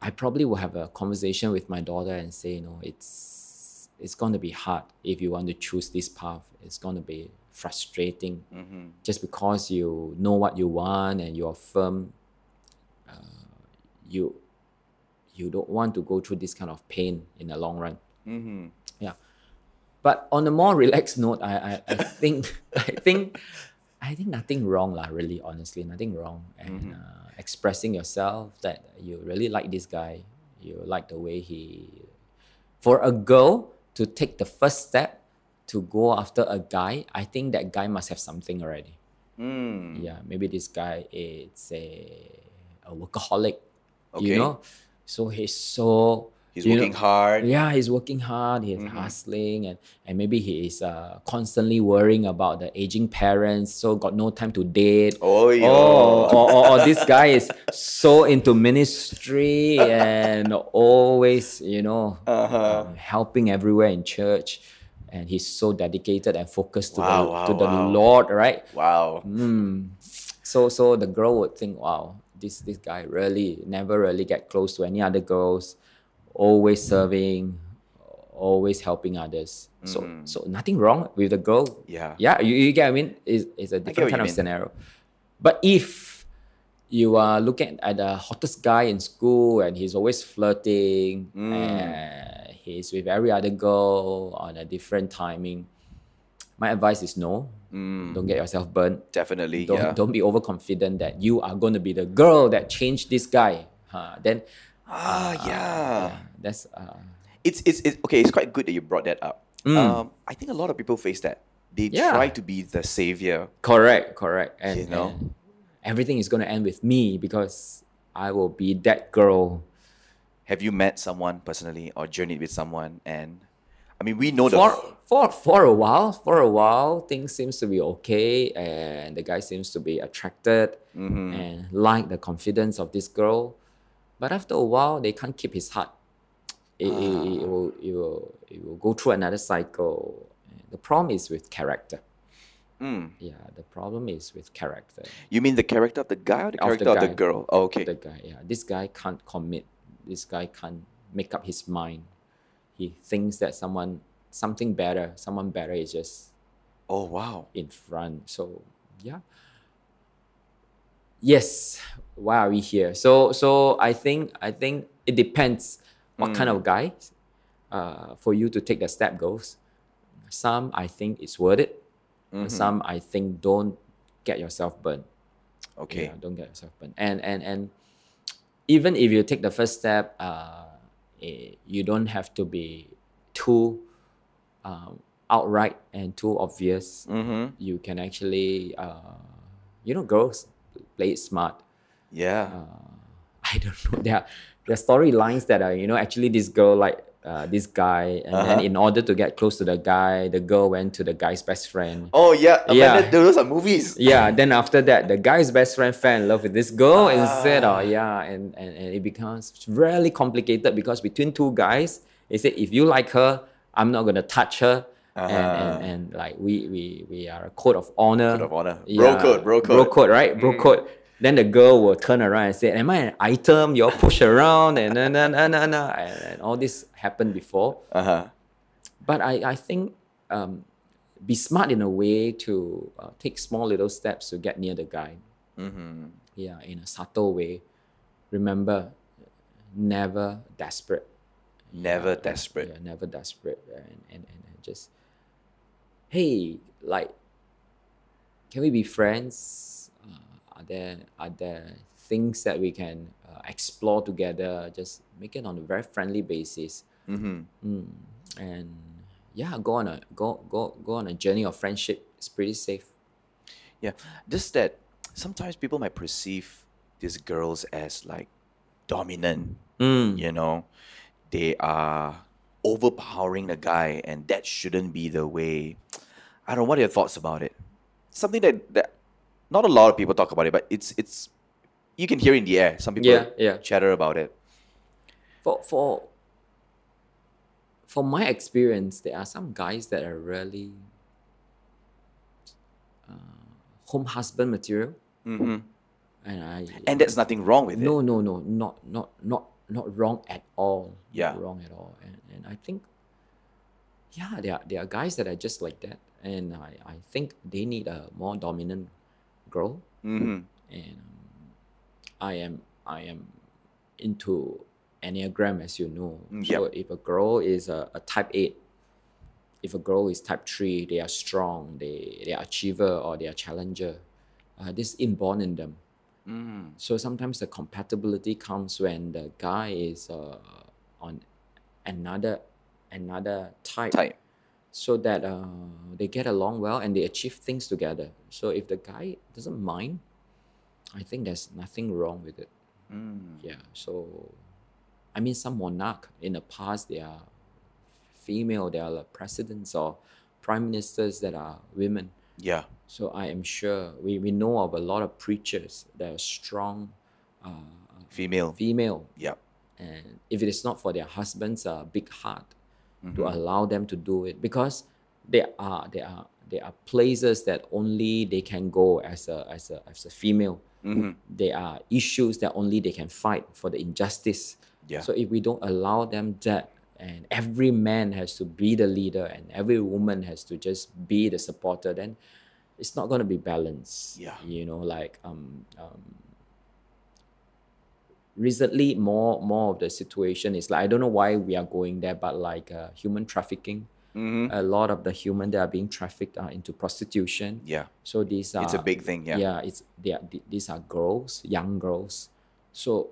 I 0.01 0.11
probably 0.11 0.45
will 0.45 0.57
have 0.57 0.77
a 0.77 0.89
conversation 0.89 1.51
with 1.51 1.69
my 1.69 1.81
daughter 1.81 2.15
and 2.15 2.33
say, 2.33 2.53
you 2.55 2.61
know, 2.61 2.79
it's 2.83 3.89
it's 3.99 4.15
gonna 4.15 4.39
be 4.39 4.51
hard 4.51 4.85
if 5.03 5.23
you 5.23 5.31
want 5.31 5.47
to 5.49 5.55
choose 5.55 5.89
this 5.89 6.09
path. 6.09 6.47
It's 6.63 6.77
gonna 6.79 7.01
be 7.01 7.31
frustrating 7.51 8.45
Mhm. 8.53 8.91
just 9.03 9.23
because 9.23 9.71
you 9.71 10.15
know 10.19 10.35
what 10.35 10.59
you 10.59 10.69
want 10.69 11.21
and 11.23 11.35
you're 11.35 11.55
firm. 11.55 12.13
Uh, 13.09 13.15
you 14.09 14.35
you 15.35 15.51
don't 15.51 15.69
want 15.69 15.95
to 15.95 16.03
go 16.03 16.21
through 16.21 16.37
this 16.37 16.53
kind 16.55 16.71
of 16.71 16.87
pain 16.89 17.27
in 17.39 17.49
the 17.49 17.57
long 17.57 17.79
run. 17.79 17.99
Mhm. 18.27 18.71
But 20.07 20.31
on 20.31 20.47
a 20.47 20.55
more 20.55 20.79
relaxed 20.79 21.19
note, 21.19 21.43
I, 21.43 21.83
I, 21.83 21.83
I 21.91 21.95
think 21.99 22.47
I 22.79 22.95
think 23.03 23.43
I 23.99 24.15
think 24.15 24.31
nothing 24.31 24.63
wrong 24.63 24.95
lah, 24.95 25.11
really, 25.11 25.43
honestly, 25.43 25.83
nothing 25.83 26.15
wrong. 26.15 26.47
And 26.63 26.95
uh, 26.95 27.35
expressing 27.43 27.99
yourself 27.99 28.55
that 28.63 28.87
you 29.03 29.19
really 29.19 29.51
like 29.51 29.75
this 29.75 29.83
guy, 29.83 30.23
you 30.63 30.79
like 30.87 31.11
the 31.11 31.19
way 31.19 31.43
he 31.43 31.91
for 32.79 33.03
a 33.03 33.11
girl 33.11 33.75
to 33.99 34.07
take 34.07 34.39
the 34.39 34.47
first 34.47 34.95
step 34.95 35.27
to 35.75 35.83
go 35.91 36.15
after 36.15 36.47
a 36.47 36.63
guy, 36.63 37.03
I 37.11 37.27
think 37.27 37.51
that 37.59 37.75
guy 37.75 37.91
must 37.91 38.07
have 38.15 38.23
something 38.23 38.63
already. 38.63 38.95
Mm. 39.35 39.99
Yeah, 39.99 40.23
maybe 40.23 40.47
this 40.47 40.71
guy 40.71 41.11
is 41.11 41.75
a, 41.75 42.31
a 42.87 42.95
workaholic, 42.95 43.59
Okay. 44.15 44.23
you 44.23 44.39
know? 44.39 44.63
So 45.03 45.35
he's 45.35 45.51
so 45.55 46.31
He's 46.57 46.65
you 46.65 46.73
know, 46.75 46.81
working 46.89 46.95
hard. 46.95 47.45
yeah, 47.47 47.71
he's 47.71 47.91
working 47.91 48.19
hard. 48.19 48.65
He's 48.65 48.81
Mhm. 48.81 48.89
hustling, 48.89 49.67
and 49.69 49.77
and 50.07 50.17
maybe 50.17 50.39
he 50.41 50.65
is 50.67 50.81
uh, 50.81 51.21
constantly 51.29 51.81
worrying 51.85 52.25
about 52.25 52.61
the 52.61 52.73
aging 52.73 53.09
parents, 53.09 53.75
so 53.75 53.95
got 53.95 54.17
no 54.17 54.31
time 54.31 54.53
to 54.53 54.65
date. 54.65 55.19
Oh, 55.21 55.51
yo. 55.51 55.69
Oh, 55.69 56.33
or, 56.33 56.47
or, 56.57 56.67
or 56.81 56.85
this 56.89 57.05
guy 57.05 57.27
is 57.37 57.53
so 57.71 58.25
into 58.25 58.55
ministry 58.55 59.77
and 59.81 60.53
always, 60.73 61.61
you 61.61 61.83
know, 61.83 62.17
Uh-huh. 62.27 62.89
um, 62.89 62.97
helping 62.97 63.51
everywhere 63.51 63.89
in 63.89 64.03
church, 64.03 64.61
and 65.13 65.29
he's 65.29 65.47
so 65.47 65.73
dedicated 65.75 66.37
and 66.37 66.49
focused 66.49 66.95
to 66.97 67.01
Wow, 67.03 67.25
the 67.25 67.31
wow, 67.33 67.45
to 67.47 67.53
the 67.53 67.65
wow. 67.69 67.89
Lord, 67.93 68.27
right? 68.31 68.65
Wow. 68.73 69.23
Mm. 69.29 69.91
So 70.43 70.69
so 70.71 70.97
the 70.97 71.07
girl 71.07 71.39
would 71.41 71.55
think, 71.61 71.79
wow, 71.79 72.17
this 72.41 72.61
this 72.65 72.79
guy 72.79 73.03
really 73.05 73.61
never 73.67 74.01
really 74.01 74.25
get 74.25 74.49
close 74.49 74.77
to 74.77 74.85
any 74.85 75.03
other 75.03 75.21
girls, 75.21 75.77
always 76.37 76.85
serving, 76.85 77.57
always 78.37 78.85
helping 78.85 79.17
others. 79.17 79.73
So 79.89 80.05
Mhm. 80.05 80.29
so 80.29 80.45
nothing 80.47 80.77
wrong 80.77 81.09
with 81.17 81.31
the 81.33 81.41
girl. 81.41 81.65
Yeah. 81.89 82.15
Yeah, 82.21 82.41
you, 82.45 82.53
you 82.55 82.73
get 82.77 82.89
I 82.89 82.93
mean? 82.93 83.17
It's, 83.25 83.49
it's 83.57 83.73
a 83.73 83.81
different 83.81 84.11
kind 84.13 84.21
of 84.21 84.29
mean. 84.29 84.35
scenario. 84.37 84.69
But 85.41 85.59
if 85.65 86.25
you 86.93 87.17
are 87.17 87.41
looking 87.41 87.81
at 87.83 87.97
the 87.97 88.15
hottest 88.17 88.63
guy 88.63 88.85
in 88.93 89.01
school 89.01 89.61
and 89.65 89.77
he's 89.77 89.95
always 89.97 90.23
flirting 90.23 91.33
Mm. 91.35 91.53
and 91.53 92.53
he's 92.63 92.93
with 92.93 93.09
every 93.09 93.31
other 93.33 93.51
girl 93.51 94.37
on 94.37 94.57
a 94.61 94.65
different 94.65 95.11
timing, 95.11 95.67
my 96.59 96.71
advice 96.71 97.03
is 97.03 97.17
no. 97.17 97.49
Mm. 97.73 98.15
Don't 98.15 98.27
get 98.27 98.37
yourself 98.39 98.69
burnt. 98.73 99.01
Definitely. 99.13 99.65
Don't, 99.67 99.79
yeah. 99.79 99.93
don't 99.93 100.13
be 100.13 100.23
overconfident 100.23 100.99
that 101.01 101.21
you 101.21 101.41
are 101.41 101.55
going 101.55 101.75
to 101.75 101.81
be 101.81 101.93
the 101.93 102.07
girl 102.07 102.49
that 102.51 102.69
changed 102.71 103.11
this 103.11 103.27
guy. 103.27 103.67
Huh? 103.89 104.17
Then, 104.23 104.43
Ah, 104.89 105.31
uh, 105.31 105.49
yeah. 105.49 106.17
that's 106.39 106.67
uh, 106.75 106.97
It's, 107.45 107.63
it's 107.67 107.81
it's 107.87 107.97
okay. 108.05 108.21
It's 108.21 108.31
quite 108.31 108.53
good 108.53 108.67
that 108.67 108.73
you 108.73 108.81
brought 108.83 109.05
that 109.07 109.23
up. 109.23 109.45
Mm. 109.65 109.77
Um, 109.77 110.11
I 110.27 110.35
think 110.35 110.51
a 110.51 110.55
lot 110.55 110.71
of 110.71 110.77
people 110.77 110.97
face 110.97 111.21
that. 111.21 111.43
They 111.75 111.91
Yeah. 111.93 112.11
try 112.15 112.29
to 112.31 112.43
be 112.43 112.63
the 112.63 112.83
savior. 112.83 113.49
correct, 113.63 114.15
correct. 114.15 114.59
And, 114.63 114.81
You 114.81 114.87
know? 114.87 115.09
and 115.19 115.35
everything 115.83 116.19
is 116.19 116.29
going 116.29 116.41
to 116.43 116.49
end 116.49 116.65
with 116.65 116.83
me 116.83 117.19
because 117.19 117.83
I 118.15 118.31
will 118.33 118.49
be 118.49 118.75
that 118.87 119.11
girl. 119.13 119.63
Have 120.47 120.63
you 120.63 120.71
met 120.71 120.99
someone 120.99 121.41
personally 121.43 121.91
or 121.95 122.07
journeyed 122.07 122.41
with 122.41 122.51
someone? 122.51 123.01
And 123.05 123.41
I 124.01 124.05
mean, 124.05 124.17
we 124.19 124.31
know 124.31 124.49
the 124.49 124.57
For, 124.57 124.95
for, 125.07 125.31
for 125.31 125.65
a 125.65 125.73
while, 125.75 126.13
for 126.13 126.39
a 126.39 126.49
while, 126.49 127.01
things 127.03 127.35
seems 127.35 127.59
to 127.59 127.67
be 127.67 127.81
okay, 127.81 128.51
and 128.55 129.17
the 129.17 129.23
guy 129.23 129.41
seems 129.41 129.71
to 129.75 129.81
be 129.81 129.99
attracted 129.99 130.77
Mhm. 130.95 131.35
and 131.35 131.57
like 131.73 132.09
the 132.09 132.19
confidence 132.19 132.79
of 132.79 132.91
this 132.93 133.07
girl. 133.09 133.55
But 134.19 134.33
after 134.33 134.55
a 134.55 134.63
while, 134.63 135.01
they 135.01 135.13
can't 135.13 135.37
keep 135.37 135.55
his 135.55 135.71
heart. 135.71 135.91
it, 136.79 136.89
it, 136.89 137.43
it 137.43 137.49
will 137.49 137.73
it 137.81 137.93
will 137.93 138.35
it 138.49 138.65
will 138.65 138.77
go 138.77 138.93
through 138.93 139.13
another 139.13 139.39
cycle. 139.39 140.27
The 140.71 140.79
problem 140.79 141.11
is 141.15 141.31
with 141.31 141.49
character. 141.51 142.01
Mm. 142.81 143.13
Yeah, 143.19 143.41
the 143.55 143.63
problem 143.63 144.09
is 144.09 144.35
with 144.35 144.53
character. 144.53 145.03
You 145.31 145.41
mean 145.41 145.55
the 145.55 145.63
character 145.63 146.03
of 146.03 146.09
the 146.09 146.17
guy 146.17 146.43
or 146.43 146.51
the 146.51 146.63
Of 146.63 146.79
the 146.79 146.85
character 146.85 147.05
of 147.05 147.09
the 147.09 147.15
girl? 147.15 147.47
Oh, 147.49 147.63
okay. 147.63 147.85
The 147.85 147.95
guy, 147.95 148.21
yeah, 148.23 148.41
this 148.45 148.63
guy 148.63 148.89
can't 148.89 149.25
commit. 149.25 149.65
This 150.07 150.25
guy 150.27 150.47
can't 150.47 150.85
make 151.15 151.33
up 151.33 151.47
his 151.47 151.67
mind. 151.67 152.03
He 152.77 152.95
thinks 153.03 153.39
that 153.39 153.55
someone 153.55 154.01
something 154.31 154.75
better, 154.75 155.13
someone 155.17 155.49
better 155.51 155.73
is 155.73 155.93
just 155.93 156.33
oh, 156.89 157.05
wow. 157.05 157.47
in 157.55 157.69
front. 157.69 158.29
So 158.29 158.61
yeah. 159.03 159.21
Yes. 161.27 161.83
Why 162.15 162.39
are 162.39 162.49
we 162.49 162.63
here? 162.63 162.95
So 162.95 163.35
so 163.35 163.75
I 163.83 163.93
think 163.93 164.31
I 164.39 164.55
think 164.55 164.87
it 165.11 165.19
depends 165.19 165.83
what 166.15 166.33
kind 166.39 166.49
of 166.49 166.63
guy 166.63 166.95
uh, 167.75 168.15
for 168.15 168.33
you 168.33 168.49
to 168.49 168.63
take 168.63 168.79
the 168.79 168.87
step 168.87 169.19
goes. 169.19 169.59
Some 170.31 170.71
I 170.73 170.87
think 170.87 171.19
it's 171.19 171.35
worth 171.35 171.59
it. 171.59 171.83
Some 172.47 172.83
I 172.85 173.01
think 173.01 173.41
don't 173.41 173.75
get 174.23 174.39
yourself 174.39 174.81
burned. 174.83 175.05
Okay. 175.75 176.13
Don't 176.21 176.37
get 176.37 176.55
yourself 176.55 176.71
burned. 176.79 176.95
And 176.97 177.19
and 177.25 177.43
and 177.43 177.71
even 178.69 178.95
if 178.95 179.11
you 179.11 179.23
take 179.27 179.43
the 179.43 179.51
first 179.51 179.83
step, 179.83 180.15
uh, 180.21 180.79
eh, 181.21 181.59
you 181.67 181.83
don't 181.83 182.07
have 182.07 182.35
to 182.39 182.45
be 182.45 182.87
too 183.35 183.83
um, 184.65 185.03
outright 185.29 185.77
and 185.93 186.17
too 186.17 186.39
obvious. 186.39 187.07
Mm-hmm. 187.11 187.57
You 187.59 187.79
can 187.79 187.99
actually, 187.99 188.77
uh, 188.77 189.17
you 189.83 189.95
know, 189.95 190.03
girls 190.03 190.47
play 190.97 191.11
it 191.13 191.19
smart. 191.19 191.63
Yeah. 192.13 192.49
I 193.53 193.59
don't 193.59 193.93
know. 193.93 193.99
There 194.03 194.15
are, 194.17 194.27
there 194.67 194.75
are 194.75 194.77
storylines 194.77 195.47
that 195.47 195.63
are, 195.63 195.75
you 195.75 195.87
know, 195.87 195.97
actually 195.97 196.29
this 196.29 196.49
girl 196.49 196.77
like 196.77 197.03
uh, 197.25 197.45
this 197.47 197.67
guy, 197.67 198.23
and 198.25 198.35
then 198.35 198.59
Uh-huh. 198.59 198.61
in 198.63 198.77
order 198.77 199.03
to 199.03 199.13
get 199.15 199.37
close 199.37 199.59
to 199.59 199.65
the 199.65 199.77
guy, 199.77 200.29
the 200.29 200.39
girl 200.39 200.71
went 200.71 200.95
to 200.95 201.03
the 201.03 201.13
guy's 201.13 201.43
best 201.43 201.69
friend. 201.71 202.09
oh, 202.15 202.31
yeah. 202.33 202.63
Yeah. 202.71 202.99
Amanda, 202.99 203.11
those 203.19 203.37
are 203.37 203.43
movies. 203.45 203.97
Yeah, 203.99 204.31
then 204.31 204.53
after 204.53 204.81
that, 204.83 205.09
the 205.09 205.17
guy's 205.17 205.51
best 205.51 205.75
friend 205.75 205.95
fell 205.95 206.21
in 206.23 206.29
love 206.29 206.45
with 206.45 206.55
this 206.55 206.71
girl 206.71 207.09
instead. 207.09 207.65
Ah. 207.65 207.79
Oh, 207.79 207.81
yeah, 207.81 208.23
and, 208.23 208.55
and, 208.57 208.71
and 208.77 208.95
it 208.95 209.03
becomes 209.03 209.53
really 209.67 210.11
complicated 210.11 210.77
because 210.77 211.01
between 211.01 211.33
two 211.33 211.51
guys, 211.53 212.01
they 212.31 212.39
said 212.39 212.53
if 212.57 212.73
you 212.73 212.85
like 212.85 213.11
her, 213.11 213.43
I'm 213.75 213.91
not 213.91 214.05
gonna 214.05 214.23
touch 214.23 214.61
her. 214.61 214.87
And, 215.17 215.33
Uh-huh. 215.33 215.81
and, 215.81 215.85
and 215.91 216.01
like 216.13 216.37
we, 216.39 216.69
we 216.69 216.85
we 217.09 217.21
are 217.33 217.47
a 217.47 217.51
code 217.57 217.77
of 217.77 217.89
honor. 217.97 218.33
Code 218.37 218.43
of 218.43 218.53
honor. 218.53 218.77
Bro 218.85 219.17
code, 219.17 219.41
bro 219.45 219.61
Bro 219.65 219.85
code. 219.87 219.91
code, 219.97 220.11
right? 220.11 220.39
Bro 220.39 220.59
code. 220.61 220.85
Then 221.25 221.35
the 221.41 221.45
girl 221.45 221.81
will 221.83 221.97
turn 221.97 222.21
around 222.21 222.53
and 222.53 222.57
say, 222.57 222.69
Am 222.73 222.91
I 222.91 222.97
an 223.09 223.15
item? 223.19 223.75
You're 223.75 223.91
push 223.91 224.21
around 224.21 224.77
and 224.77 224.93
na, 224.93 225.09
na, 225.09 225.49
na. 225.49 225.89
And, 225.97 226.21
and 226.29 226.43
all 226.45 226.59
this 226.61 226.85
happened 226.93 227.33
before 227.33 227.79
Uh 227.91 228.05
huh. 228.05 228.25
but 229.09 229.23
I, 229.25 229.53
I 229.53 229.57
think 229.57 229.97
um, 230.29 230.65
be 231.25 231.35
smart 231.35 231.73
in 231.73 231.81
a 231.81 231.89
way 231.89 232.33
to 232.45 232.93
uh, 233.01 233.11
take 233.19 233.39
small 233.39 233.65
little 233.67 233.89
steps 233.89 234.29
to 234.31 234.37
get 234.37 234.61
near 234.61 234.75
the 234.77 234.85
guy. 234.85 235.17
Mm-hmm. 235.57 236.13
Yeah, 236.37 236.61
in 236.61 236.81
a 236.81 236.87
subtle 236.87 237.33
way. 237.33 237.63
Remember, 238.31 238.93
never 239.75 240.41
desperate. 240.59 241.07
Never 241.73 242.11
Yeah, 242.11 242.21
desperate. 242.29 242.69
Yeah, 242.77 242.81
never 242.93 243.07
desperate. 243.07 243.65
And, 243.75 244.05
and, 244.13 244.23
and, 244.29 244.41
and 244.53 244.57
just, 244.63 244.91
hey, 246.17 246.57
like, 246.81 247.13
can 248.51 248.63
we 248.63 248.71
be 248.71 248.83
friends? 248.83 249.91
Uh, 250.01 250.57
are 250.57 250.65
there 250.65 250.97
are 251.19 251.29
there 251.29 251.77
things 252.09 252.43
that 252.45 252.59
we 252.59 252.73
can 252.73 253.13
uh, 253.29 253.41
explore 253.45 254.01
together? 254.01 254.73
Just 254.75 255.03
make 255.21 255.37
it 255.37 255.45
on 255.45 255.59
a 255.59 255.61
very 255.61 255.83
friendly 255.83 256.23
basis. 256.23 256.85
Mm-hmm. 257.05 257.45
Mm. 257.61 257.87
And 258.41 258.73
yeah, 259.35 259.59
go 259.63 259.75
on 259.75 259.89
a 259.89 260.01
go 260.15 260.41
go 260.49 260.73
go 260.83 260.95
on 260.95 261.07
a 261.09 261.13
journey 261.13 261.45
of 261.45 261.55
friendship. 261.55 262.01
It's 262.17 262.31
pretty 262.31 262.55
safe. 262.55 262.87
Yeah. 263.85 263.93
Just 264.27 264.55
that 264.55 264.79
sometimes 265.13 265.55
people 265.55 265.79
might 265.79 265.95
perceive 265.95 266.65
these 267.01 267.19
girls 267.19 267.65
as 267.77 268.07
like 268.07 268.29
dominant. 268.89 269.57
Mm. 269.79 270.17
You 270.17 270.33
know, 270.33 270.65
they 271.29 271.57
are 271.61 272.25
overpowering 272.65 273.47
the 273.47 273.57
guy, 273.57 274.01
and 274.05 274.27
that 274.29 274.47
shouldn't 274.47 274.93
be 274.93 275.09
the 275.09 275.27
way. 275.27 275.77
I 276.47 276.55
don't 276.55 276.65
know. 276.65 276.69
What 276.69 276.79
are 276.79 276.83
your 276.83 276.89
thoughts 276.91 277.17
about 277.17 277.43
it? 277.43 277.53
Something 278.11 278.41
that, 278.43 278.73
that 278.75 278.93
not 279.51 279.65
a 279.65 279.69
lot 279.69 279.91
of 279.91 279.97
people 279.97 280.15
talk 280.15 280.33
about 280.33 280.47
it, 280.47 280.53
but 280.53 280.67
it's 280.71 280.95
it's 280.97 281.29
you 281.97 282.07
can 282.07 282.19
hear 282.19 282.35
in 282.35 282.45
the 282.45 282.59
air. 282.59 282.79
Some 282.79 282.95
people 282.95 283.11
Yeah, 283.11 283.27
yeah. 283.39 283.57
chatter 283.59 283.91
about 283.93 284.17
it. 284.17 284.33
For 285.43 285.61
for 285.63 286.03
for 287.87 288.03
my 288.05 288.27
experience, 288.27 289.01
there 289.01 289.17
are 289.17 289.27
some 289.27 289.53
guys 289.55 289.87
that 289.89 290.03
are 290.05 290.19
really 290.19 290.73
uh, 293.09 293.15
home 293.87 294.05
husband 294.07 294.51
material, 294.51 294.95
Mm-hmm. 295.27 295.59
and 296.25 296.39
I 296.45 296.67
And 296.87 297.01
there's 297.01 297.17
nothing 297.17 297.43
wrong 297.45 297.67
with 297.67 297.79
no 297.79 297.99
it. 297.99 298.05
no 298.05 298.21
no 298.21 298.39
not 298.39 298.79
not 298.87 299.09
not 299.23 299.43
not 299.69 299.87
wrong 299.99 300.23
at 300.29 300.43
all. 300.57 300.95
Not 301.11 301.13
Yeah. 301.13 301.35
wrong 301.39 301.63
at 301.67 301.73
all. 301.73 301.97
And 302.05 302.15
and 302.35 302.47
I 302.47 302.55
think 302.63 302.83
yeah, 304.13 304.39
there 304.41 304.55
are 304.55 304.63
there 304.67 304.81
are 304.83 304.87
guys 304.87 305.17
that 305.17 305.27
are 305.27 305.35
just 305.35 305.61
like 305.63 305.81
that, 305.81 305.99
and 306.27 306.47
I 306.69 306.71
I 306.93 306.97
think 307.13 307.35
they 307.53 307.65
need 307.65 307.87
a 307.87 308.11
more 308.23 308.35
dominant 308.37 308.89
girl. 309.55 309.73
Mm-hmm. 310.05 310.39
and 310.71 310.99
um, 310.99 311.51
I 312.21 312.33
am 312.47 312.55
I 312.87 313.01
am 313.13 313.21
into 313.99 314.35
enneagram 315.03 315.63
as 315.67 315.79
you 315.81 315.89
know. 315.89 316.19
Mm, 316.33 316.43
So 316.47 316.59
if 316.73 316.91
a 316.91 316.99
girl 317.11 317.39
is 317.55 317.69
a, 317.69 317.91
a 317.95 318.01
type 318.13 318.31
eight, 318.35 318.55
if 319.63 319.75
a 319.75 319.79
girl 319.79 320.09
is 320.13 320.21
type 320.21 320.47
three, 320.47 320.87
they 320.91 321.01
are 321.01 321.09
strong, 321.23 321.79
they 321.83 322.23
they 322.27 322.35
are 322.35 322.43
achiever 322.43 322.93
or 323.07 323.17
they 323.17 323.27
are 323.31 323.39
challenger. 323.45 323.95
Uh, 324.59 324.73
this 324.73 324.95
is 324.95 324.97
inborn 325.07 325.41
in 325.41 325.55
them. 325.61 325.73
Mm. 326.27 326.73
So 326.77 326.97
sometimes 326.97 327.39
the 327.39 327.47
compatibility 327.47 328.35
comes 328.35 328.81
when 328.81 329.13
the 329.13 329.31
guy 329.39 329.69
is 329.71 330.11
uh, 330.11 330.39
on 331.01 331.21
another 331.85 332.41
another 332.91 333.39
type 333.63 333.93
Type. 333.93 334.17
So 334.77 334.99
that 334.99 335.25
uh, 335.25 335.43
they 335.97 336.07
get 336.07 336.27
along 336.27 336.61
well 336.61 336.77
and 336.77 336.95
they 336.95 337.03
achieve 337.03 337.33
things 337.33 337.67
together. 337.67 338.11
So 338.29 338.51
if 338.51 338.69
the 338.69 338.77
guy 338.77 339.17
doesn't 339.35 339.59
mind, 339.59 340.01
I 340.95 341.03
think 341.03 341.25
there's 341.25 341.49
nothing 341.57 341.97
wrong 341.97 342.23
with 342.23 342.39
it. 342.39 342.51
Mm. 342.93 343.39
Yeah. 343.41 343.55
So, 343.73 344.07
I 345.15 345.21
mean, 345.21 345.35
some 345.35 345.57
monarch 345.57 346.11
in 346.21 346.35
the 346.35 346.43
past 346.43 346.91
they 346.91 347.01
are 347.01 347.23
female, 348.17 348.69
they 348.69 348.79
are 348.79 348.91
like 348.91 349.11
presidents 349.15 349.75
or 349.75 349.97
prime 350.43 350.71
ministers 350.71 351.21
that 351.21 351.33
are 351.33 351.57
women. 351.75 352.11
Yeah. 352.37 352.65
So 352.87 353.09
I 353.09 353.29
am 353.29 353.43
sure 353.43 353.93
we, 354.03 354.19
we 354.19 354.31
know 354.31 354.59
of 354.59 354.75
a 354.75 354.79
lot 354.79 355.03
of 355.03 355.17
preachers 355.17 355.87
that 355.97 356.13
are 356.13 356.19
strong 356.19 356.93
uh, 357.43 357.49
Female. 358.11 358.53
female 358.53 359.07
Yep. 359.17 359.39
and 359.79 360.21
if 360.29 360.43
it 360.43 360.49
is 360.49 360.65
not 360.65 360.81
for 360.81 360.93
their 360.93 361.05
husbands 361.05 361.65
uh, 361.65 361.85
big 361.85 362.11
heart 362.11 362.45
to 363.03 363.23
Mhm. 363.23 363.33
allow 363.35 363.67
them 363.67 363.87
to 363.87 363.97
do 363.97 364.25
it 364.25 364.41
because 364.41 364.85
there 365.29 365.49
are 365.59 365.89
there 365.93 366.07
are 366.07 366.27
there 366.49 366.65
are 366.65 366.73
places 366.87 367.43
that 367.45 367.65
only 367.73 368.25
they 368.25 368.41
can 368.41 368.71
go 368.71 369.01
as 369.01 369.29
a 369.29 369.47
as 369.51 369.71
a 369.71 369.83
as 369.91 370.07
a 370.07 370.11
female 370.11 370.61
Mhm. 370.85 371.15
there 371.29 371.57
are 371.57 371.81
issues 371.91 372.39
that 372.39 372.53
only 372.55 372.79
they 372.81 372.93
can 372.93 373.09
fight 373.09 373.45
for 373.53 373.71
the 373.71 373.79
injustice 373.81 374.57
Yeah. 374.89 375.01
so 375.03 375.13
if 375.13 375.31
we 375.31 375.41
don't 375.41 375.59
allow 375.63 376.05
them 376.07 376.37
that 376.43 376.71
and 376.99 377.27
every 377.31 377.71
man 377.71 378.13
has 378.13 378.37
to 378.39 378.45
be 378.45 378.75
the 378.75 378.87
leader 378.87 379.25
and 379.27 379.51
every 379.51 379.81
woman 379.81 380.23
has 380.23 380.45
to 380.45 380.57
just 380.57 380.89
be 381.09 381.29
the 381.29 381.39
supporter 381.39 381.93
then 381.93 382.17
it's 382.79 382.95
not 382.97 383.09
going 383.09 383.19
to 383.19 383.25
be 383.27 383.37
balanced 383.37 384.19
Yeah. 384.19 384.39
you 384.47 384.65
know 384.65 384.79
like 384.79 385.19
um, 385.25 385.67
um 385.79 386.01
recently 388.37 388.95
more 388.95 389.41
more 389.43 389.73
of 389.75 389.79
the 389.79 389.89
situation 389.89 390.55
is 390.55 390.71
like 390.71 390.83
i 390.85 390.87
don't 390.87 391.01
know 391.01 391.07
why 391.21 391.37
we 391.37 391.57
are 391.57 391.65
going 391.65 392.01
there 392.01 392.15
but 392.15 392.37
like 392.37 392.71
uh, 392.73 392.89
human 392.95 393.25
trafficking 393.27 393.87
Mhm. 394.15 394.49
a 394.51 394.63
lot 394.63 394.89
of 394.91 395.05
the 395.05 395.13
human 395.13 395.51
that 395.51 395.59
are 395.61 395.67
being 395.69 395.89
trafficked 395.89 396.39
are 396.39 396.51
into 396.51 396.73
prostitution 396.73 397.61
Yeah. 397.65 397.87
so 398.03 398.25
these 398.25 398.55
are 398.55 398.65
It's 398.65 398.73
a 398.73 398.81
big 398.81 399.03
thing. 399.03 399.27
Yeah. 399.27 399.37
yeah 399.37 399.59
it's 399.61 399.83
they 400.03 400.13
are, 400.13 400.21
th- 400.31 400.43
these 400.49 400.71
are 400.71 400.81
girls 400.89 401.43
young 401.45 401.79
girls 401.79 402.31
so 402.73 403.09